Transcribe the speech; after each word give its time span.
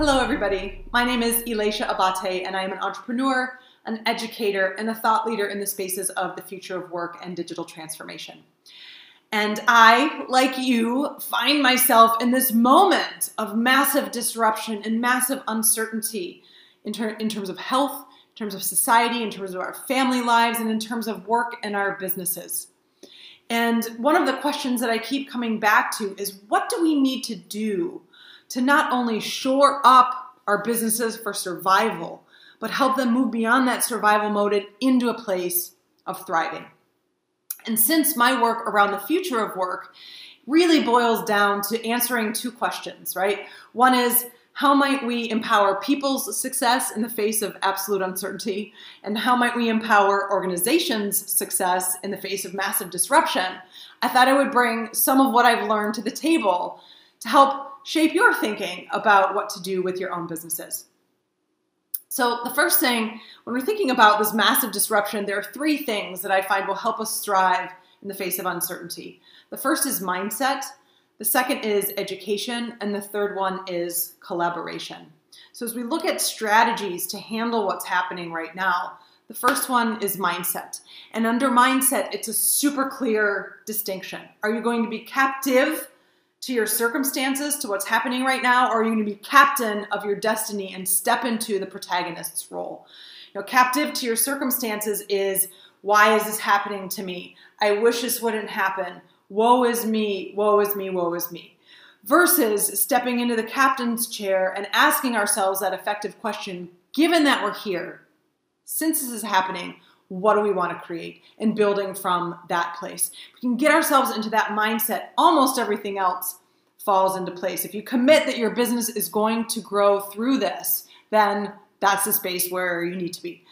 Hello, 0.00 0.18
everybody. 0.18 0.82
My 0.92 1.04
name 1.04 1.22
is 1.22 1.42
Elatia 1.42 1.86
Abate, 1.86 2.46
and 2.46 2.56
I 2.56 2.62
am 2.62 2.72
an 2.72 2.78
entrepreneur, 2.78 3.58
an 3.84 4.00
educator, 4.06 4.68
and 4.78 4.88
a 4.88 4.94
thought 4.94 5.26
leader 5.26 5.48
in 5.48 5.60
the 5.60 5.66
spaces 5.66 6.08
of 6.08 6.36
the 6.36 6.40
future 6.40 6.82
of 6.82 6.90
work 6.90 7.18
and 7.22 7.36
digital 7.36 7.66
transformation. 7.66 8.38
And 9.30 9.60
I, 9.68 10.24
like 10.26 10.56
you, 10.56 11.18
find 11.20 11.62
myself 11.62 12.22
in 12.22 12.30
this 12.30 12.50
moment 12.50 13.32
of 13.36 13.58
massive 13.58 14.10
disruption 14.10 14.80
and 14.86 15.02
massive 15.02 15.42
uncertainty 15.46 16.44
in, 16.86 16.94
ter- 16.94 17.16
in 17.16 17.28
terms 17.28 17.50
of 17.50 17.58
health, 17.58 18.06
in 18.30 18.36
terms 18.36 18.54
of 18.54 18.62
society, 18.62 19.22
in 19.22 19.30
terms 19.30 19.52
of 19.52 19.60
our 19.60 19.74
family 19.86 20.22
lives, 20.22 20.60
and 20.60 20.70
in 20.70 20.80
terms 20.80 21.08
of 21.08 21.26
work 21.26 21.56
and 21.62 21.76
our 21.76 21.98
businesses. 21.98 22.68
And 23.50 23.84
one 23.98 24.16
of 24.16 24.24
the 24.24 24.38
questions 24.38 24.80
that 24.80 24.88
I 24.88 24.96
keep 24.96 25.28
coming 25.28 25.60
back 25.60 25.94
to 25.98 26.16
is 26.16 26.40
what 26.48 26.70
do 26.70 26.82
we 26.82 26.98
need 26.98 27.22
to 27.24 27.36
do 27.36 28.00
to 28.50 28.60
not 28.60 28.92
only 28.92 29.20
shore 29.20 29.80
up 29.84 30.36
our 30.46 30.62
businesses 30.62 31.16
for 31.16 31.32
survival, 31.32 32.22
but 32.60 32.70
help 32.70 32.96
them 32.96 33.12
move 33.12 33.30
beyond 33.30 33.66
that 33.66 33.82
survival 33.82 34.30
mode 34.30 34.66
into 34.80 35.08
a 35.08 35.14
place 35.14 35.72
of 36.06 36.24
thriving? 36.26 36.66
And 37.66 37.78
since 37.78 38.16
my 38.16 38.40
work 38.40 38.66
around 38.66 38.92
the 38.92 38.98
future 38.98 39.44
of 39.44 39.56
work 39.56 39.94
really 40.46 40.82
boils 40.82 41.24
down 41.24 41.62
to 41.62 41.86
answering 41.86 42.32
two 42.32 42.50
questions, 42.50 43.14
right? 43.14 43.46
One 43.72 43.94
is, 43.94 44.26
how 44.52 44.74
might 44.74 45.06
we 45.06 45.30
empower 45.30 45.80
people's 45.80 46.36
success 46.36 46.90
in 46.94 47.02
the 47.02 47.08
face 47.08 47.40
of 47.40 47.56
absolute 47.62 48.02
uncertainty? 48.02 48.74
And 49.04 49.16
how 49.16 49.36
might 49.36 49.56
we 49.56 49.68
empower 49.68 50.30
organizations' 50.30 51.30
success 51.32 51.96
in 52.02 52.10
the 52.10 52.16
face 52.16 52.44
of 52.44 52.52
massive 52.52 52.90
disruption? 52.90 53.46
I 54.02 54.08
thought 54.08 54.28
I 54.28 54.36
would 54.36 54.50
bring 54.50 54.92
some 54.92 55.20
of 55.20 55.32
what 55.32 55.46
I've 55.46 55.68
learned 55.68 55.94
to 55.94 56.02
the 56.02 56.10
table 56.10 56.82
to 57.20 57.28
help 57.28 57.86
shape 57.86 58.14
your 58.14 58.34
thinking 58.34 58.86
about 58.90 59.34
what 59.34 59.48
to 59.50 59.62
do 59.62 59.82
with 59.82 59.98
your 59.98 60.12
own 60.12 60.26
businesses. 60.26 60.86
So, 62.08 62.40
the 62.42 62.50
first 62.50 62.80
thing, 62.80 63.20
when 63.44 63.54
we're 63.54 63.64
thinking 63.64 63.90
about 63.90 64.18
this 64.18 64.34
massive 64.34 64.72
disruption, 64.72 65.26
there 65.26 65.38
are 65.38 65.44
three 65.44 65.76
things 65.76 66.22
that 66.22 66.32
I 66.32 66.42
find 66.42 66.66
will 66.66 66.74
help 66.74 66.98
us 66.98 67.24
thrive 67.24 67.70
in 68.02 68.08
the 68.08 68.14
face 68.14 68.40
of 68.40 68.46
uncertainty. 68.46 69.20
The 69.50 69.56
first 69.56 69.86
is 69.86 70.00
mindset, 70.00 70.64
the 71.18 71.24
second 71.24 71.58
is 71.58 71.92
education, 71.96 72.74
and 72.80 72.92
the 72.92 73.00
third 73.00 73.36
one 73.36 73.60
is 73.68 74.14
collaboration. 74.18 75.12
So, 75.52 75.64
as 75.64 75.74
we 75.74 75.84
look 75.84 76.04
at 76.04 76.20
strategies 76.20 77.06
to 77.08 77.18
handle 77.18 77.64
what's 77.64 77.84
happening 77.84 78.32
right 78.32 78.56
now, 78.56 78.98
the 79.28 79.34
first 79.34 79.68
one 79.68 80.02
is 80.02 80.16
mindset. 80.16 80.80
And 81.12 81.24
under 81.24 81.48
mindset, 81.48 82.12
it's 82.12 82.26
a 82.26 82.32
super 82.32 82.88
clear 82.88 83.58
distinction. 83.66 84.22
Are 84.42 84.52
you 84.52 84.60
going 84.60 84.82
to 84.82 84.90
be 84.90 84.98
captive 84.98 85.92
to 86.42 86.52
your 86.54 86.66
circumstances, 86.66 87.56
to 87.56 87.68
what's 87.68 87.86
happening 87.86 88.24
right 88.24 88.42
now, 88.42 88.70
or 88.70 88.80
are 88.80 88.84
you 88.84 88.94
going 88.94 89.04
to 89.04 89.10
be 89.10 89.16
captain 89.16 89.86
of 89.92 90.04
your 90.04 90.16
destiny 90.16 90.72
and 90.74 90.88
step 90.88 91.24
into 91.24 91.58
the 91.58 91.66
protagonist's 91.66 92.50
role? 92.50 92.86
You 93.34 93.40
know, 93.40 93.46
captive 93.46 93.92
to 93.94 94.06
your 94.06 94.16
circumstances 94.16 95.02
is 95.08 95.48
why 95.82 96.16
is 96.16 96.24
this 96.24 96.38
happening 96.38 96.88
to 96.90 97.02
me? 97.02 97.36
I 97.60 97.72
wish 97.72 98.00
this 98.00 98.22
wouldn't 98.22 98.48
happen. 98.48 99.00
Woe 99.28 99.64
is 99.64 99.84
me, 99.84 100.32
woe 100.34 100.60
is 100.60 100.74
me, 100.74 100.90
woe 100.90 101.12
is 101.14 101.30
me. 101.30 101.56
Versus 102.04 102.80
stepping 102.80 103.20
into 103.20 103.36
the 103.36 103.42
captain's 103.42 104.08
chair 104.08 104.52
and 104.56 104.66
asking 104.72 105.16
ourselves 105.16 105.60
that 105.60 105.74
effective 105.74 106.18
question 106.20 106.70
given 106.94 107.24
that 107.24 107.44
we're 107.44 107.54
here, 107.54 108.00
since 108.64 109.00
this 109.00 109.10
is 109.10 109.22
happening, 109.22 109.76
what 110.10 110.34
do 110.34 110.40
we 110.40 110.50
want 110.50 110.72
to 110.72 110.84
create 110.84 111.22
and 111.38 111.54
building 111.54 111.94
from 111.94 112.36
that 112.48 112.76
place? 112.78 113.12
We 113.34 113.40
can 113.40 113.56
get 113.56 113.70
ourselves 113.70 114.14
into 114.14 114.28
that 114.30 114.48
mindset 114.48 115.10
almost 115.16 115.58
everything 115.58 115.98
else 115.98 116.38
falls 116.84 117.16
into 117.16 117.30
place. 117.30 117.64
If 117.64 117.74
you 117.74 117.82
commit 117.82 118.26
that 118.26 118.36
your 118.36 118.50
business 118.50 118.88
is 118.88 119.08
going 119.08 119.46
to 119.46 119.60
grow 119.60 120.00
through 120.00 120.38
this 120.38 120.88
then 121.10 121.52
that's 121.78 122.04
the 122.04 122.12
space 122.12 122.50
where 122.50 122.84
you 122.84 122.96
need 122.96 123.14
to 123.14 123.22
be. 123.22 123.44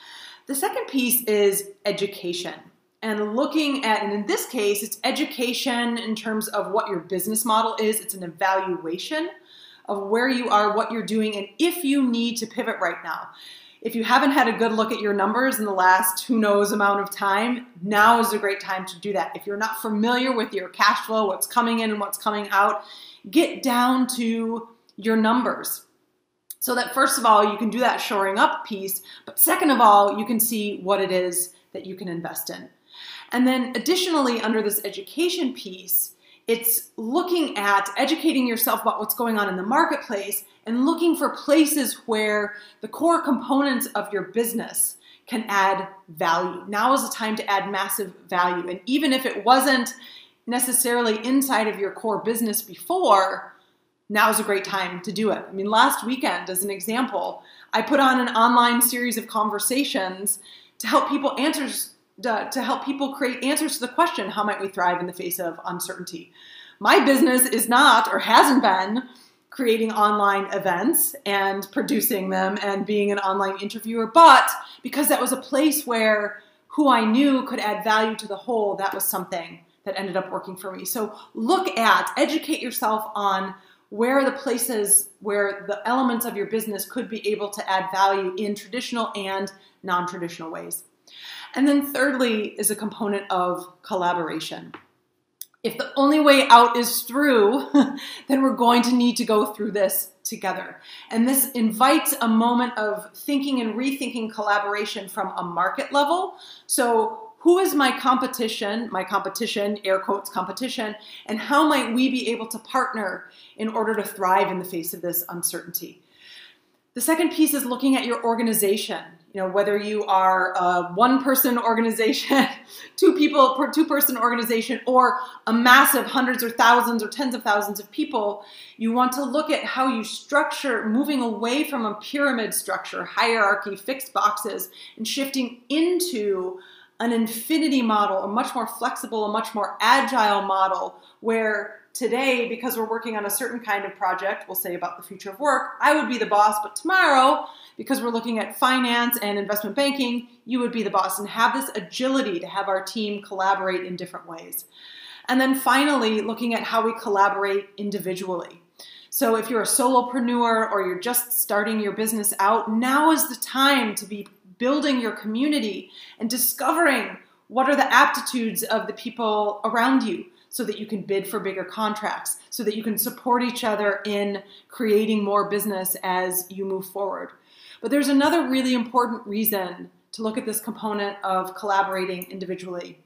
The 0.46 0.54
second 0.54 0.86
piece 0.86 1.22
is 1.24 1.70
education 1.86 2.54
and 3.02 3.36
looking 3.36 3.84
at 3.84 4.02
and 4.02 4.12
in 4.12 4.26
this 4.26 4.46
case 4.46 4.82
it's 4.82 4.98
education 5.04 5.96
in 5.96 6.16
terms 6.16 6.48
of 6.48 6.72
what 6.72 6.88
your 6.88 7.00
business 7.00 7.44
model 7.44 7.76
is. 7.78 8.00
It's 8.00 8.14
an 8.14 8.24
evaluation 8.24 9.30
of 9.88 10.08
where 10.08 10.28
you 10.28 10.48
are 10.48 10.76
what 10.76 10.90
you're 10.90 11.06
doing 11.06 11.36
and 11.36 11.46
if 11.60 11.84
you 11.84 12.04
need 12.10 12.36
to 12.38 12.46
pivot 12.46 12.76
right 12.80 13.02
now 13.04 13.28
if 13.80 13.94
you 13.94 14.02
haven't 14.02 14.32
had 14.32 14.48
a 14.48 14.52
good 14.52 14.72
look 14.72 14.92
at 14.92 15.00
your 15.00 15.12
numbers 15.12 15.58
in 15.58 15.64
the 15.64 15.72
last 15.72 16.24
who 16.24 16.38
knows 16.38 16.72
amount 16.72 17.00
of 17.00 17.10
time, 17.10 17.66
now 17.82 18.18
is 18.18 18.32
a 18.32 18.38
great 18.38 18.60
time 18.60 18.84
to 18.86 18.98
do 19.00 19.12
that. 19.12 19.32
If 19.36 19.46
you're 19.46 19.56
not 19.56 19.80
familiar 19.80 20.36
with 20.36 20.52
your 20.52 20.68
cash 20.68 21.06
flow, 21.06 21.26
what's 21.26 21.46
coming 21.46 21.80
in 21.80 21.90
and 21.90 22.00
what's 22.00 22.18
coming 22.18 22.48
out, 22.50 22.82
get 23.30 23.62
down 23.62 24.06
to 24.16 24.68
your 24.96 25.16
numbers. 25.16 25.86
So 26.60 26.74
that 26.74 26.92
first 26.92 27.18
of 27.18 27.24
all, 27.24 27.52
you 27.52 27.56
can 27.56 27.70
do 27.70 27.78
that 27.78 27.98
shoring 27.98 28.38
up 28.38 28.64
piece, 28.64 29.02
but 29.26 29.38
second 29.38 29.70
of 29.70 29.80
all, 29.80 30.18
you 30.18 30.26
can 30.26 30.40
see 30.40 30.80
what 30.80 31.00
it 31.00 31.12
is 31.12 31.54
that 31.72 31.86
you 31.86 31.94
can 31.94 32.08
invest 32.08 32.50
in. 32.50 32.68
And 33.30 33.46
then 33.46 33.72
additionally, 33.76 34.40
under 34.40 34.60
this 34.60 34.80
education 34.84 35.54
piece, 35.54 36.14
it's 36.48 36.90
looking 36.96 37.56
at 37.58 37.90
educating 37.98 38.46
yourself 38.46 38.80
about 38.80 38.98
what's 38.98 39.14
going 39.14 39.38
on 39.38 39.50
in 39.50 39.56
the 39.56 39.62
marketplace 39.62 40.44
and 40.66 40.86
looking 40.86 41.14
for 41.14 41.36
places 41.36 42.00
where 42.06 42.54
the 42.80 42.88
core 42.88 43.20
components 43.22 43.86
of 43.94 44.10
your 44.12 44.22
business 44.22 44.96
can 45.26 45.44
add 45.48 45.86
value. 46.08 46.64
Now 46.66 46.94
is 46.94 47.02
the 47.06 47.14
time 47.14 47.36
to 47.36 47.50
add 47.50 47.70
massive 47.70 48.14
value. 48.30 48.66
And 48.66 48.80
even 48.86 49.12
if 49.12 49.26
it 49.26 49.44
wasn't 49.44 49.94
necessarily 50.46 51.24
inside 51.24 51.68
of 51.68 51.78
your 51.78 51.92
core 51.92 52.22
business 52.22 52.62
before, 52.62 53.54
now 54.08 54.30
is 54.30 54.40
a 54.40 54.42
great 54.42 54.64
time 54.64 55.02
to 55.02 55.12
do 55.12 55.30
it. 55.30 55.44
I 55.46 55.52
mean, 55.52 55.66
last 55.66 56.06
weekend, 56.06 56.48
as 56.48 56.64
an 56.64 56.70
example, 56.70 57.42
I 57.74 57.82
put 57.82 58.00
on 58.00 58.26
an 58.26 58.34
online 58.34 58.80
series 58.80 59.18
of 59.18 59.26
conversations 59.26 60.38
to 60.78 60.86
help 60.86 61.10
people 61.10 61.38
answers 61.38 61.90
to, 62.22 62.48
to 62.52 62.62
help 62.62 62.84
people 62.84 63.14
create 63.14 63.42
answers 63.44 63.74
to 63.74 63.86
the 63.86 63.92
question, 63.92 64.30
how 64.30 64.44
might 64.44 64.60
we 64.60 64.68
thrive 64.68 65.00
in 65.00 65.06
the 65.06 65.12
face 65.12 65.38
of 65.38 65.60
uncertainty? 65.64 66.32
My 66.80 67.04
business 67.04 67.46
is 67.46 67.68
not 67.68 68.12
or 68.12 68.18
hasn't 68.18 68.62
been 68.62 69.02
creating 69.50 69.92
online 69.92 70.52
events 70.52 71.16
and 71.26 71.66
producing 71.72 72.30
them 72.30 72.58
and 72.62 72.86
being 72.86 73.10
an 73.10 73.18
online 73.18 73.60
interviewer, 73.60 74.06
but 74.06 74.48
because 74.82 75.08
that 75.08 75.20
was 75.20 75.32
a 75.32 75.36
place 75.36 75.86
where 75.86 76.42
who 76.68 76.88
I 76.88 77.04
knew 77.04 77.44
could 77.44 77.58
add 77.58 77.82
value 77.82 78.16
to 78.16 78.28
the 78.28 78.36
whole, 78.36 78.76
that 78.76 78.94
was 78.94 79.04
something 79.04 79.64
that 79.84 79.98
ended 79.98 80.16
up 80.16 80.30
working 80.30 80.56
for 80.56 80.70
me. 80.70 80.84
So 80.84 81.18
look 81.34 81.76
at, 81.76 82.12
educate 82.16 82.62
yourself 82.62 83.10
on 83.14 83.54
where 83.88 84.18
are 84.18 84.24
the 84.24 84.36
places 84.36 85.08
where 85.20 85.64
the 85.66 85.80
elements 85.88 86.26
of 86.26 86.36
your 86.36 86.46
business 86.46 86.84
could 86.84 87.08
be 87.08 87.26
able 87.28 87.48
to 87.50 87.68
add 87.68 87.86
value 87.90 88.34
in 88.36 88.54
traditional 88.54 89.10
and 89.16 89.50
non 89.82 90.06
traditional 90.06 90.50
ways. 90.50 90.84
And 91.54 91.66
then, 91.66 91.92
thirdly, 91.92 92.48
is 92.58 92.70
a 92.70 92.76
component 92.76 93.30
of 93.30 93.82
collaboration 93.82 94.72
if 95.64 95.76
the 95.76 95.92
only 95.96 96.20
way 96.20 96.46
out 96.48 96.76
is 96.76 97.02
through, 97.02 97.68
then 98.28 98.42
we're 98.42 98.54
going 98.54 98.82
to 98.82 98.94
need 98.94 99.16
to 99.16 99.24
go 99.24 99.46
through 99.46 99.72
this 99.72 100.12
together. 100.22 100.80
And 101.10 101.28
this 101.28 101.50
invites 101.52 102.14
a 102.20 102.28
moment 102.28 102.78
of 102.78 103.12
thinking 103.14 103.60
and 103.60 103.74
rethinking 103.74 104.32
collaboration 104.32 105.08
from 105.08 105.32
a 105.36 105.42
market 105.42 105.92
level. 105.92 106.34
So, 106.66 107.24
who 107.40 107.58
is 107.58 107.72
my 107.72 107.96
competition, 107.96 108.88
my 108.90 109.04
competition, 109.04 109.78
air 109.84 110.00
quotes 110.00 110.28
competition, 110.28 110.96
and 111.26 111.38
how 111.38 111.68
might 111.68 111.94
we 111.94 112.10
be 112.10 112.30
able 112.30 112.48
to 112.48 112.58
partner 112.58 113.30
in 113.56 113.68
order 113.68 113.94
to 113.94 114.02
thrive 114.02 114.50
in 114.50 114.58
the 114.58 114.64
face 114.64 114.92
of 114.92 115.02
this 115.02 115.24
uncertainty? 115.28 116.02
The 116.98 117.02
second 117.02 117.30
piece 117.30 117.54
is 117.54 117.64
looking 117.64 117.94
at 117.94 118.06
your 118.06 118.24
organization 118.24 119.04
you 119.32 119.40
know 119.40 119.48
whether 119.50 119.76
you 119.76 120.04
are 120.06 120.52
a 120.56 120.92
one 120.94 121.22
person 121.22 121.56
organization 121.56 122.48
two 122.96 123.14
people 123.14 123.56
two 123.72 123.86
person 123.86 124.16
organization 124.16 124.80
or 124.84 125.20
a 125.46 125.52
massive 125.52 126.06
hundreds 126.06 126.42
or 126.42 126.50
thousands 126.50 127.00
or 127.00 127.08
tens 127.08 127.36
of 127.36 127.44
thousands 127.44 127.78
of 127.78 127.88
people. 127.92 128.44
You 128.78 128.90
want 128.90 129.12
to 129.12 129.22
look 129.22 129.48
at 129.48 129.62
how 129.62 129.86
you 129.86 130.02
structure 130.02 130.88
moving 130.88 131.20
away 131.20 131.62
from 131.62 131.86
a 131.86 131.94
pyramid 132.00 132.52
structure 132.52 133.04
hierarchy 133.04 133.76
fixed 133.76 134.12
boxes 134.12 134.68
and 134.96 135.06
shifting 135.06 135.60
into 135.68 136.58
an 136.98 137.12
infinity 137.12 137.80
model 137.80 138.24
a 138.24 138.26
much 138.26 138.56
more 138.56 138.66
flexible 138.66 139.24
a 139.26 139.30
much 139.30 139.54
more 139.54 139.76
agile 139.80 140.42
model 140.42 140.96
where 141.20 141.77
today, 141.94 142.48
because 142.48 142.76
we're 142.76 142.88
working 142.88 143.16
on 143.16 143.26
a 143.26 143.30
certain 143.30 143.60
kind 143.60 143.84
of 143.84 143.96
project, 143.96 144.48
we'll 144.48 144.54
say 144.54 144.74
about 144.74 144.96
the 144.96 145.02
future 145.02 145.30
of 145.30 145.40
work, 145.40 145.72
I 145.80 145.94
would 145.94 146.08
be 146.08 146.18
the 146.18 146.26
boss, 146.26 146.56
but 146.62 146.76
tomorrow, 146.76 147.46
because 147.76 148.00
we're 148.00 148.10
looking 148.10 148.38
at 148.38 148.56
finance 148.56 149.18
and 149.20 149.38
investment 149.38 149.74
banking, 149.74 150.28
you 150.44 150.60
would 150.60 150.72
be 150.72 150.82
the 150.82 150.90
boss 150.90 151.18
and 151.18 151.28
have 151.28 151.54
this 151.54 151.70
agility 151.74 152.38
to 152.40 152.46
have 152.46 152.68
our 152.68 152.82
team 152.82 153.22
collaborate 153.22 153.84
in 153.84 153.96
different 153.96 154.28
ways. 154.28 154.64
And 155.28 155.40
then 155.40 155.54
finally, 155.54 156.20
looking 156.20 156.54
at 156.54 156.62
how 156.62 156.82
we 156.82 156.98
collaborate 156.98 157.68
individually. 157.76 158.62
So 159.10 159.36
if 159.36 159.50
you're 159.50 159.62
a 159.62 159.66
solopreneur 159.66 160.70
or 160.70 160.86
you're 160.86 161.00
just 161.00 161.40
starting 161.40 161.80
your 161.80 161.92
business 161.92 162.32
out, 162.38 162.70
now 162.70 163.10
is 163.10 163.28
the 163.28 163.36
time 163.36 163.94
to 163.96 164.04
be 164.04 164.26
building 164.58 165.00
your 165.00 165.12
community 165.12 165.90
and 166.18 166.28
discovering 166.28 167.18
what 167.48 167.68
are 167.68 167.76
the 167.76 167.92
aptitudes 167.92 168.62
of 168.62 168.86
the 168.86 168.92
people 168.92 169.60
around 169.64 170.02
you 170.02 170.26
so 170.58 170.64
that 170.64 170.80
you 170.80 170.86
can 170.86 171.02
bid 171.02 171.24
for 171.24 171.38
bigger 171.38 171.62
contracts, 171.62 172.38
so 172.50 172.64
that 172.64 172.74
you 172.74 172.82
can 172.82 172.98
support 172.98 173.44
each 173.44 173.62
other 173.62 174.00
in 174.04 174.42
creating 174.66 175.22
more 175.22 175.48
business 175.48 175.96
as 176.02 176.46
you 176.50 176.64
move 176.64 176.84
forward. 176.84 177.30
But 177.80 177.92
there's 177.92 178.08
another 178.08 178.48
really 178.48 178.74
important 178.74 179.24
reason 179.24 179.88
to 180.10 180.22
look 180.24 180.36
at 180.36 180.46
this 180.46 180.58
component 180.58 181.16
of 181.22 181.54
collaborating 181.54 182.28
individually. 182.28 182.98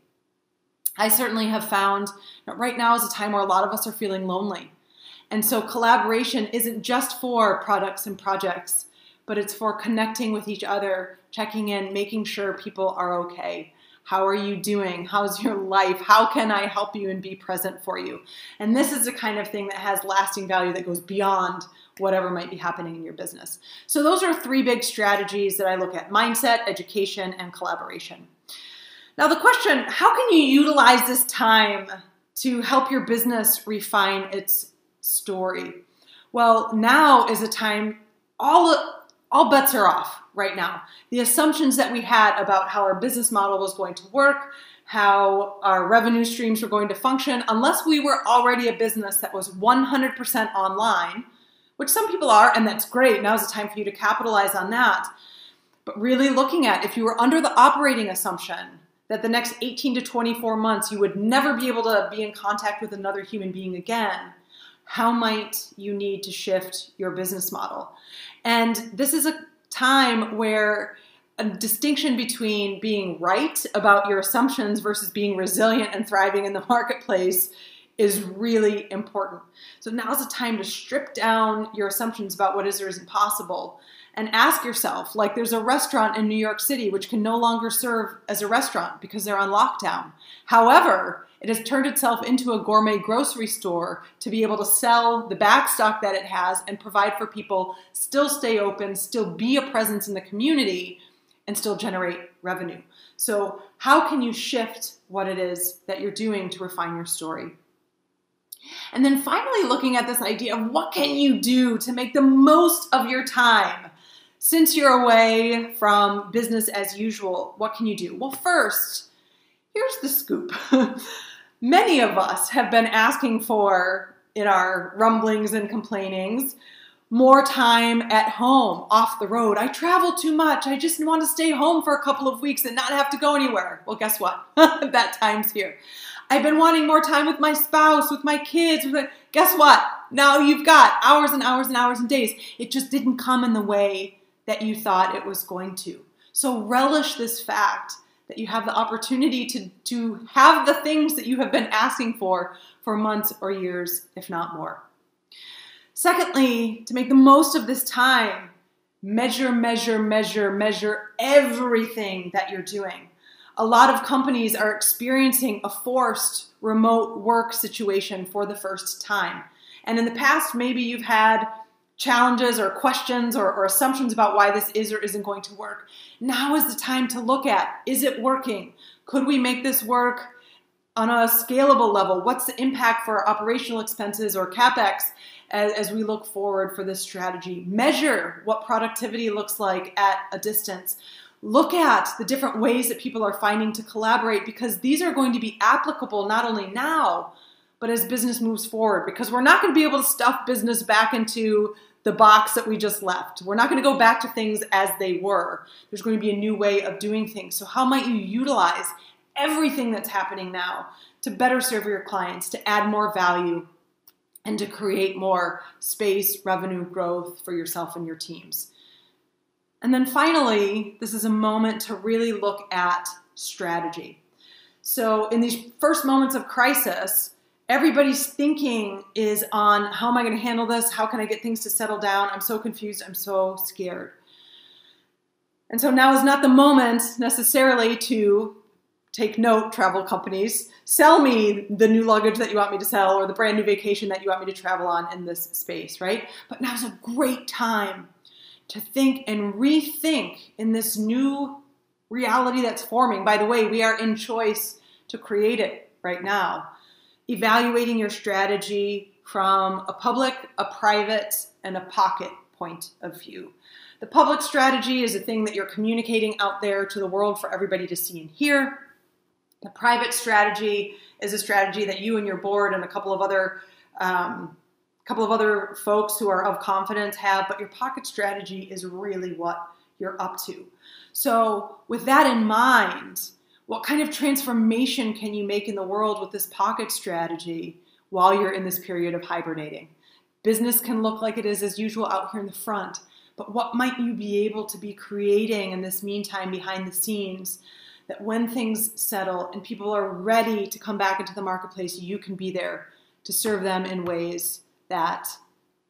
I 0.97 1.09
certainly 1.09 1.49
have 1.49 1.69
found 1.69 2.09
that 2.47 2.57
right 2.57 2.79
now 2.79 2.95
is 2.95 3.05
a 3.05 3.11
time 3.11 3.33
where 3.33 3.43
a 3.43 3.47
lot 3.47 3.65
of 3.69 3.75
us 3.75 3.87
are 3.87 3.93
feeling 3.93 4.27
lonely. 4.27 4.73
And 5.31 5.45
so 5.45 5.61
collaboration 5.61 6.47
isn't 6.55 6.81
just 6.81 7.21
for 7.21 7.63
products 7.63 8.07
and 8.07 8.19
projects, 8.19 8.87
but 9.27 9.37
it's 9.37 9.53
for 9.53 9.75
connecting 9.75 10.33
with 10.33 10.49
each 10.49 10.65
other, 10.65 11.19
checking 11.31 11.69
in, 11.69 11.93
making 11.93 12.25
sure 12.25 12.55
people 12.55 12.89
are 12.97 13.21
okay. 13.27 13.75
How 14.05 14.27
are 14.27 14.35
you 14.35 14.57
doing? 14.57 15.05
How's 15.05 15.43
your 15.43 15.57
life? 15.57 16.01
How 16.01 16.27
can 16.27 16.51
I 16.51 16.67
help 16.67 16.97
you 16.97 17.11
and 17.11 17.23
be 17.23 17.35
present 17.35 17.83
for 17.83 17.99
you? 17.99 18.21
And 18.59 18.77
this 18.77 18.93
is 18.93 19.05
the 19.05 19.13
kind 19.13 19.39
of 19.39 19.49
thing 19.49 19.69
that 19.69 19.79
has 19.79 20.05
lasting 20.05 20.49
value 20.49 20.73
that 20.73 20.87
goes 20.87 21.01
beyond 21.01 21.63
whatever 21.99 22.31
might 22.31 22.51
be 22.51 22.57
happening 22.57 22.97
in 22.97 23.05
your 23.05 23.13
business. 23.13 23.59
So, 23.87 24.03
those 24.03 24.23
are 24.23 24.35
three 24.35 24.63
big 24.63 24.83
strategies 24.83 25.57
that 25.59 25.67
I 25.67 25.77
look 25.77 25.95
at 25.95 26.11
mindset, 26.11 26.67
education, 26.67 27.35
and 27.35 27.53
collaboration. 27.53 28.27
Now, 29.19 29.29
the 29.29 29.37
question 29.37 29.85
how 29.89 30.15
can 30.17 30.37
you 30.37 30.45
utilize 30.45 31.07
this 31.07 31.25
time 31.25 31.89
to 32.37 32.63
help 32.63 32.91
your 32.91 33.03
business 33.03 33.67
refine 33.67 34.29
its 34.33 34.73
story? 35.01 35.85
Well, 36.33 36.75
now 36.75 37.27
is 37.29 37.43
a 37.43 37.49
time, 37.49 38.01
all, 38.41 39.02
all 39.33 39.51
bets 39.51 39.75
are 39.75 39.89
off 39.89 40.21
right 40.35 40.55
now. 40.55 40.83
The 41.11 41.21
assumptions 41.21 41.77
that 41.77 41.91
we 41.91 42.03
had 42.03 42.41
about 42.41 42.69
how 42.69 42.83
our 42.83 42.95
business 42.95 43.33
model 43.33 43.59
was 43.59 43.75
going 43.75 43.95
to 43.95 44.09
work, 44.09 44.53
how 44.85 45.59
our 45.63 45.89
revenue 45.89 46.25
streams 46.25 46.63
were 46.63 46.69
going 46.69 46.89
to 46.89 46.95
function, 46.95 47.43
unless 47.49 47.87
we 47.87 47.99
were 47.99 48.27
already 48.27 48.69
a 48.69 48.75
business 48.75 49.17
that 49.17 49.33
was 49.33 49.49
100% 49.55 50.55
online, 50.55 51.25
which 51.77 51.89
some 51.89 52.11
people 52.11 52.31
are, 52.31 52.53
and 52.55 52.67
that's 52.67 52.89
great. 52.89 53.23
Now's 53.23 53.47
the 53.47 53.53
time 53.53 53.69
for 53.69 53.79
you 53.79 53.85
to 53.87 53.93
capitalize 53.93 54.55
on 54.55 54.71
that. 54.71 55.09
But 55.85 55.99
really 55.99 56.29
looking 56.29 56.67
at 56.67 56.85
if 56.85 56.97
you 56.97 57.05
were 57.05 57.21
under 57.21 57.41
the 57.41 57.59
operating 57.59 58.11
assumption 58.11 58.79
that 59.09 59.23
the 59.23 59.29
next 59.29 59.55
18 59.63 59.95
to 59.97 60.03
24 60.03 60.57
months 60.57 60.93
you 60.93 60.99
would 60.99 61.17
never 61.17 61.55
be 61.55 61.69
able 61.69 61.83
to 61.85 62.09
be 62.11 62.23
in 62.23 62.33
contact 62.33 62.81
with 62.81 62.93
another 62.93 63.23
human 63.23 63.51
being 63.51 63.77
again, 63.77 64.33
how 64.85 65.11
might 65.11 65.69
you 65.77 65.95
need 65.95 66.23
to 66.23 66.31
shift 66.31 66.91
your 66.99 67.11
business 67.11 67.51
model? 67.51 67.93
And 68.45 68.77
this 68.93 69.13
is 69.13 69.27
a 69.27 69.35
time 69.71 70.37
where 70.37 70.97
a 71.39 71.45
distinction 71.45 72.17
between 72.17 72.81
being 72.81 73.19
right 73.21 73.65
about 73.75 74.09
your 74.09 74.19
assumptions 74.19 74.81
versus 74.81 75.11
being 75.11 75.37
resilient 75.37 75.95
and 75.95 76.07
thriving 76.07 76.45
in 76.45 76.53
the 76.53 76.65
marketplace 76.69 77.51
is 77.99 78.23
really 78.23 78.91
important. 78.91 79.43
So 79.81 79.91
now's 79.91 80.25
the 80.25 80.31
time 80.31 80.59
to 80.59 80.65
strip 80.65 81.15
down 81.15 81.69
your 81.75 81.89
assumptions 81.89 82.35
about 82.35 82.57
what 82.57 82.67
is 82.67 82.81
or 82.81 82.89
isn't 82.89 83.07
possible 83.07 83.81
and 84.15 84.29
ask 84.33 84.65
yourself 84.65 85.15
like 85.15 85.35
there's 85.35 85.53
a 85.53 85.61
restaurant 85.61 86.17
in 86.17 86.29
New 86.29 86.37
York 86.37 86.61
City 86.61 86.91
which 86.91 87.09
can 87.09 87.23
no 87.23 87.37
longer 87.37 87.71
serve 87.71 88.17
as 88.29 88.43
a 88.43 88.47
restaurant 88.47 89.01
because 89.01 89.25
they're 89.25 89.39
on 89.39 89.51
lockdown. 89.51 90.13
However, 90.47 91.27
it 91.43 91.49
has 91.49 91.63
turned 91.65 91.87
itself 91.87 92.25
into 92.25 92.53
a 92.53 92.63
gourmet 92.63 92.99
grocery 92.99 93.49
store 93.49 94.05
to 94.21 94.31
be 94.31 94.43
able 94.43 94.57
to 94.59 94.65
sell 94.65 95.29
the 95.29 95.35
backstock 95.35 96.01
that 96.01 96.15
it 96.15 96.25
has 96.25 96.63
and 96.69 96.79
provide 96.79 97.19
for 97.19 97.27
people, 97.27 97.75
still 97.93 98.29
stay 98.29 98.61
open, 98.61 98.95
still 98.95 99.29
be 99.29 99.57
a 99.57 99.71
presence 99.71 100.07
in 100.07 100.15
the 100.15 100.21
community, 100.21 101.01
and 101.49 101.59
still 101.59 101.77
generate 101.77 102.31
revenue. 102.43 102.81
So, 103.17 103.61
how 103.79 104.09
can 104.09 104.23
you 104.23 104.33
shift 104.33 104.93
what 105.09 105.29
it 105.29 105.39
is 105.39 105.81
that 105.89 106.01
you're 106.01 106.13
doing 106.13 106.49
to 106.51 106.63
refine 106.63 106.95
your 106.95 107.07
story? 107.07 107.51
And 108.93 109.05
then 109.05 109.21
finally, 109.21 109.65
looking 109.65 109.97
at 109.97 110.07
this 110.07 110.23
idea 110.23 110.57
of 110.57 110.71
what 110.71 110.95
can 110.95 111.17
you 111.17 111.41
do 111.41 111.77
to 111.79 111.93
make 111.93 112.13
the 112.15 112.23
most 112.23 112.89
of 112.95 113.09
your 113.09 113.25
time 113.25 113.91
since 114.39 114.77
you're 114.77 115.03
away 115.03 115.75
from 115.79 116.31
business 116.31 116.69
as 116.69 116.97
usual, 116.97 117.55
what 117.59 117.75
can 117.75 117.87
you 117.87 117.97
do? 117.97 118.17
Well, 118.17 118.31
first, 118.31 119.07
here's 119.75 119.99
the 120.03 120.09
scoop. 120.09 120.53
Many 121.65 122.01
of 122.01 122.19
us 122.19 122.49
have 122.49 122.73
been 122.73 122.87
asking 122.87 123.43
for, 123.43 124.17
in 124.35 124.49
our 124.49 124.93
rumblings 124.97 125.53
and 125.53 125.71
complainings, 125.71 126.57
more 127.09 127.45
time 127.45 128.03
at 128.03 128.31
home, 128.31 128.87
off 128.91 129.21
the 129.21 129.29
road. 129.29 129.57
I 129.59 129.69
travel 129.69 130.13
too 130.13 130.33
much. 130.33 130.67
I 130.67 130.77
just 130.77 131.05
want 131.05 131.23
to 131.23 131.29
stay 131.29 131.53
home 131.53 131.85
for 131.85 131.95
a 131.95 132.03
couple 132.03 132.27
of 132.27 132.41
weeks 132.41 132.65
and 132.65 132.75
not 132.75 132.91
have 132.91 133.11
to 133.11 133.17
go 133.17 133.37
anywhere. 133.37 133.81
Well, 133.87 133.95
guess 133.95 134.19
what? 134.19 134.45
that 134.57 135.17
time's 135.21 135.53
here. 135.53 135.79
I've 136.31 136.43
been 136.43 136.59
wanting 136.59 136.85
more 136.85 137.01
time 137.01 137.27
with 137.27 137.39
my 137.39 137.53
spouse, 137.53 138.11
with 138.11 138.25
my 138.25 138.39
kids. 138.39 138.85
With 138.85 138.95
my... 138.95 139.09
Guess 139.31 139.57
what? 139.57 139.85
Now 140.11 140.39
you've 140.41 140.67
got 140.67 140.99
hours 141.05 141.31
and 141.31 141.45
hours 141.45 141.69
and 141.69 141.77
hours 141.77 142.01
and 142.01 142.09
days. 142.09 142.33
It 142.59 142.73
just 142.73 142.91
didn't 142.91 143.19
come 143.19 143.45
in 143.45 143.53
the 143.53 143.63
way 143.63 144.19
that 144.47 144.63
you 144.63 144.75
thought 144.75 145.15
it 145.15 145.25
was 145.25 145.45
going 145.45 145.77
to. 145.77 146.05
So 146.33 146.63
relish 146.63 147.15
this 147.15 147.41
fact 147.41 147.93
that 148.33 148.39
you 148.39 148.47
have 148.47 148.65
the 148.65 148.75
opportunity 148.75 149.45
to, 149.45 149.69
to 149.85 150.27
have 150.31 150.65
the 150.65 150.73
things 150.73 151.15
that 151.17 151.27
you 151.27 151.37
have 151.37 151.53
been 151.53 151.67
asking 151.67 152.15
for 152.15 152.57
for 152.81 152.97
months 152.97 153.35
or 153.43 153.53
years, 153.53 154.07
if 154.17 154.31
not 154.31 154.57
more. 154.57 154.83
Secondly, 155.93 156.83
to 156.87 156.95
make 156.95 157.11
the 157.11 157.15
most 157.15 157.55
of 157.55 157.67
this 157.67 157.85
time, 157.85 158.49
measure, 159.03 159.53
measure, 159.53 159.99
measure, 159.99 160.51
measure 160.51 161.11
everything 161.19 162.31
that 162.33 162.49
you're 162.49 162.63
doing. 162.63 163.11
A 163.59 163.67
lot 163.67 163.91
of 163.93 164.03
companies 164.03 164.57
are 164.57 164.75
experiencing 164.75 165.61
a 165.63 165.69
forced 165.69 166.47
remote 166.63 167.19
work 167.19 167.53
situation 167.53 168.25
for 168.25 168.47
the 168.47 168.57
first 168.57 169.05
time. 169.05 169.45
And 169.85 169.99
in 169.99 170.07
the 170.07 170.13
past, 170.13 170.55
maybe 170.55 170.81
you've 170.81 171.03
had 171.03 171.45
challenges 172.03 172.59
or 172.59 172.71
questions 172.71 173.37
or, 173.37 173.53
or, 173.53 173.65
assumptions 173.65 174.13
about 174.13 174.35
why 174.35 174.51
this 174.51 174.71
is 174.71 174.93
or 174.93 174.99
isn't 174.99 175.23
going 175.23 175.41
to 175.41 175.55
work. 175.55 175.87
Now 176.21 176.57
is 176.57 176.73
the 176.73 176.81
time 176.81 177.07
to 177.09 177.21
look 177.21 177.47
at 177.47 177.81
is 177.87 178.03
it 178.03 178.21
working? 178.21 178.73
Could 179.07 179.25
we 179.25 179.39
make 179.39 179.63
this 179.63 179.85
work 179.85 180.21
on 180.97 181.11
a 181.11 181.29
scalable 181.29 181.95
level? 181.95 182.21
What's 182.21 182.47
the 182.47 182.61
impact 182.61 183.05
for 183.05 183.29
operational 183.29 183.81
expenses 183.81 184.35
or 184.35 184.51
capex 184.51 185.03
as, 185.51 185.73
as 185.75 185.93
we 185.93 186.03
look 186.03 186.27
forward 186.27 186.75
for 186.75 186.83
this 186.83 187.01
strategy? 187.01 187.65
Measure 187.69 188.43
what 188.47 188.67
productivity 188.67 189.31
looks 189.31 189.61
like 189.61 189.99
at 189.99 190.25
a 190.33 190.41
distance. 190.41 190.97
Look 191.41 191.73
at 191.73 192.09
the 192.19 192.25
different 192.25 192.59
ways 192.59 192.89
that 192.89 192.99
people 192.99 193.23
are 193.23 193.35
finding 193.35 193.73
to 193.75 193.83
collaborate 193.83 194.45
because 194.45 194.79
these 194.79 195.03
are 195.03 195.13
going 195.13 195.33
to 195.33 195.41
be 195.41 195.57
applicable 195.61 196.27
not 196.27 196.45
only 196.45 196.67
now, 196.67 197.35
but 197.83 197.91
as 197.91 198.05
business 198.07 198.41
moves 198.41 198.65
forward, 198.65 199.05
because 199.07 199.33
we're 199.33 199.43
not 199.43 199.61
going 199.61 199.75
to 199.75 199.79
be 199.79 199.85
able 199.85 199.99
to 199.99 200.05
stuff 200.05 200.47
business 200.47 200.85
back 200.85 201.13
into 201.13 201.75
the 202.05 202.13
box 202.13 202.55
that 202.55 202.67
we 202.67 202.77
just 202.77 203.03
left. 203.03 203.43
We're 203.43 203.55
not 203.55 203.71
going 203.71 203.83
to 203.83 203.89
go 203.89 203.99
back 203.99 204.21
to 204.21 204.29
things 204.29 204.63
as 204.73 204.91
they 204.99 205.19
were. 205.19 205.67
There's 205.91 206.03
going 206.03 206.17
to 206.17 206.21
be 206.21 206.31
a 206.31 206.37
new 206.37 206.55
way 206.55 206.83
of 206.83 206.99
doing 206.99 207.29
things. 207.29 207.55
So, 207.55 207.65
how 207.65 207.85
might 207.85 208.07
you 208.07 208.15
utilize 208.15 208.87
everything 209.37 209.93
that's 209.93 210.09
happening 210.09 210.53
now 210.53 210.89
to 211.23 211.31
better 211.31 211.61
serve 211.61 211.85
your 211.85 212.01
clients, 212.01 212.49
to 212.51 212.69
add 212.69 212.89
more 212.89 213.13
value, 213.15 213.67
and 214.45 214.59
to 214.59 214.67
create 214.67 215.17
more 215.17 215.63
space, 215.79 216.45
revenue 216.45 216.85
growth 216.85 217.45
for 217.45 217.53
yourself 217.53 217.95
and 217.95 218.07
your 218.07 218.17
teams? 218.17 218.73
And 219.81 219.93
then 219.93 220.07
finally, 220.07 220.97
this 221.01 221.15
is 221.15 221.25
a 221.25 221.31
moment 221.31 221.81
to 221.83 221.95
really 221.95 222.33
look 222.33 222.67
at 222.73 223.09
strategy. 223.35 224.23
So, 224.81 225.29
in 225.29 225.41
these 225.41 225.71
first 225.79 226.05
moments 226.05 226.35
of 226.35 226.49
crisis, 226.49 227.31
everybody's 227.69 228.27
thinking 228.27 229.03
is 229.15 229.45
on 229.53 229.93
how 229.93 230.09
am 230.09 230.17
I 230.17 230.23
going 230.23 230.37
to 230.37 230.43
handle 230.43 230.67
this? 230.67 230.91
How 230.91 231.07
can 231.07 231.21
I 231.21 231.27
get 231.27 231.43
things 231.43 231.61
to 231.61 231.71
settle 231.71 231.99
down? 231.99 232.29
I'm 232.31 232.41
so 232.41 232.59
confused. 232.59 233.03
I'm 233.07 233.15
so 233.15 233.57
scared. 233.57 234.13
And 235.71 235.81
so 235.81 235.91
now 235.91 236.15
is 236.15 236.23
not 236.23 236.43
the 236.43 236.49
moment 236.49 237.03
necessarily 237.19 237.97
to 237.97 238.57
take 239.13 239.39
note, 239.39 239.73
travel 239.73 240.03
companies, 240.03 240.71
sell 240.85 241.21
me 241.21 241.67
the 241.71 241.89
new 241.89 242.03
luggage 242.03 242.39
that 242.39 242.51
you 242.51 242.57
want 242.57 242.73
me 242.73 242.79
to 242.79 242.85
sell 242.85 243.15
or 243.15 243.27
the 243.27 243.33
brand 243.33 243.57
new 243.57 243.63
vacation 243.63 244.09
that 244.09 244.23
you 244.23 244.29
want 244.31 244.45
me 244.45 244.53
to 244.53 244.59
travel 244.59 244.87
on 244.87 245.13
in 245.13 245.25
this 245.25 245.45
space, 245.53 246.01
right? 246.01 246.29
But 246.49 246.61
now's 246.61 246.83
a 246.83 246.99
great 247.03 247.47
time 247.47 248.09
to 248.69 248.81
think 248.81 249.25
and 249.27 249.55
rethink 249.55 250.39
in 250.57 250.73
this 250.73 250.97
new 250.97 251.63
reality 252.09 252.63
that's 252.63 252.83
forming. 252.83 253.25
By 253.25 253.37
the 253.37 253.45
way, 253.45 253.67
we 253.67 253.83
are 253.83 253.99
in 253.99 254.17
choice 254.17 254.79
to 255.09 255.19
create 255.19 255.61
it 255.61 255.91
right 256.03 256.23
now 256.23 256.69
evaluating 257.29 257.99
your 257.99 258.11
strategy 258.11 259.13
from 259.25 259.85
a 259.89 259.93
public, 259.93 260.35
a 260.59 260.65
private, 260.65 261.35
and 261.65 261.77
a 261.77 261.83
pocket 261.83 262.31
point 262.53 262.91
of 263.01 263.21
view. 263.21 263.53
The 264.01 264.07
public 264.07 264.43
strategy 264.43 265.03
is 265.03 265.15
a 265.15 265.21
thing 265.21 265.45
that 265.45 265.55
you're 265.55 265.67
communicating 265.67 266.39
out 266.41 266.61
there 266.61 266.85
to 266.85 266.99
the 266.99 267.07
world 267.07 267.41
for 267.41 267.53
everybody 267.55 267.87
to 267.87 267.95
see 267.95 268.21
and 268.21 268.31
hear. 268.31 268.79
The 269.63 269.71
private 269.71 270.13
strategy 270.13 270.95
is 271.21 271.33
a 271.33 271.39
strategy 271.39 271.85
that 271.85 272.01
you 272.01 272.17
and 272.17 272.27
your 272.27 272.39
board 272.39 272.75
and 272.75 272.83
a 272.83 272.89
couple 272.89 273.13
of 273.13 273.21
other 273.21 273.61
um, 274.01 274.57
couple 275.05 275.25
of 275.25 275.31
other 275.31 275.77
folks 275.85 276.19
who 276.19 276.29
are 276.29 276.45
of 276.45 276.61
confidence 276.61 277.17
have, 277.17 277.47
but 277.49 277.59
your 277.59 277.69
pocket 277.69 278.07
strategy 278.07 278.63
is 278.71 278.85
really 278.85 279.33
what 279.33 279.69
you're 279.99 280.21
up 280.21 280.37
to. 280.47 280.67
So, 281.13 281.77
with 281.89 282.05
that 282.05 282.27
in 282.27 282.45
mind, 282.45 283.21
What 283.67 283.85
kind 283.85 284.03
of 284.03 284.11
transformation 284.11 285.15
can 285.15 285.35
you 285.35 285.45
make 285.45 285.69
in 285.69 285.75
the 285.75 285.83
world 285.83 286.21
with 286.21 286.31
this 286.31 286.47
pocket 286.47 286.91
strategy 286.91 287.79
while 288.11 288.35
you're 288.35 288.53
in 288.53 288.65
this 288.65 288.79
period 288.79 289.15
of 289.15 289.25
hibernating? 289.25 289.89
Business 290.43 290.81
can 290.81 291.03
look 291.03 291.23
like 291.23 291.39
it 291.39 291.47
is 291.47 291.63
as 291.63 291.79
usual 291.79 292.07
out 292.07 292.31
here 292.33 292.41
in 292.41 292.47
the 292.47 292.53
front, 292.53 292.99
but 293.37 293.55
what 293.55 293.75
might 293.75 293.99
you 293.99 294.15
be 294.15 294.45
able 294.45 294.65
to 294.67 294.77
be 294.77 294.93
creating 294.93 295.71
in 295.71 295.81
this 295.81 296.03
meantime 296.03 296.51
behind 296.51 296.87
the 296.87 296.93
scenes 296.93 297.61
that 298.09 298.21
when 298.21 298.49
things 298.49 299.01
settle 299.01 299.51
and 299.53 299.63
people 299.63 299.93
are 299.93 300.09
ready 300.09 300.67
to 300.67 300.79
come 300.79 300.99
back 300.99 301.21
into 301.21 301.35
the 301.35 301.41
marketplace, 301.41 301.99
you 301.99 302.19
can 302.19 302.35
be 302.35 302.51
there 302.51 302.89
to 303.25 303.33
serve 303.33 303.63
them 303.63 303.85
in 303.85 304.05
ways 304.05 304.63
that 304.89 305.29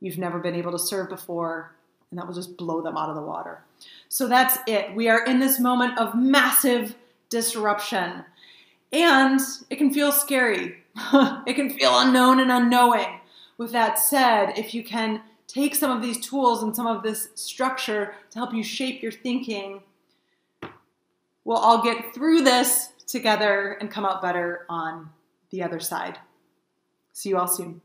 you've 0.00 0.18
never 0.18 0.38
been 0.38 0.54
able 0.54 0.72
to 0.72 0.78
serve 0.78 1.08
before, 1.08 1.74
and 2.10 2.18
that 2.18 2.26
will 2.26 2.34
just 2.34 2.56
blow 2.58 2.82
them 2.82 2.96
out 2.96 3.08
of 3.08 3.16
the 3.16 3.22
water. 3.22 3.62
So 4.08 4.28
that's 4.28 4.58
it. 4.66 4.94
We 4.94 5.08
are 5.08 5.24
in 5.24 5.40
this 5.40 5.58
moment 5.58 5.98
of 5.98 6.14
massive 6.14 6.94
disruption, 7.32 8.24
and 8.92 9.40
it 9.70 9.76
can 9.76 9.92
feel 9.92 10.12
scary. 10.12 10.76
it 11.46 11.54
can 11.54 11.70
feel 11.70 11.98
unknown 11.98 12.38
and 12.38 12.52
unknowing. 12.52 13.20
With 13.56 13.72
that 13.72 13.98
said, 13.98 14.52
if 14.58 14.74
you 14.74 14.84
can 14.84 15.22
take 15.48 15.74
some 15.74 15.90
of 15.90 16.02
these 16.02 16.20
tools 16.20 16.62
and 16.62 16.76
some 16.76 16.86
of 16.86 17.02
this 17.02 17.30
structure 17.34 18.14
to 18.30 18.38
help 18.38 18.52
you 18.52 18.62
shape 18.62 19.02
your 19.02 19.12
thinking, 19.12 19.82
we'll 21.44 21.56
all 21.56 21.82
get 21.82 22.14
through 22.14 22.42
this 22.42 22.92
together 23.06 23.78
and 23.80 23.90
come 23.90 24.04
out 24.04 24.20
better 24.22 24.66
on 24.68 25.08
the 25.50 25.62
other 25.62 25.80
side. 25.80 26.18
See 27.12 27.30
you 27.30 27.38
all 27.38 27.48
soon. 27.48 27.80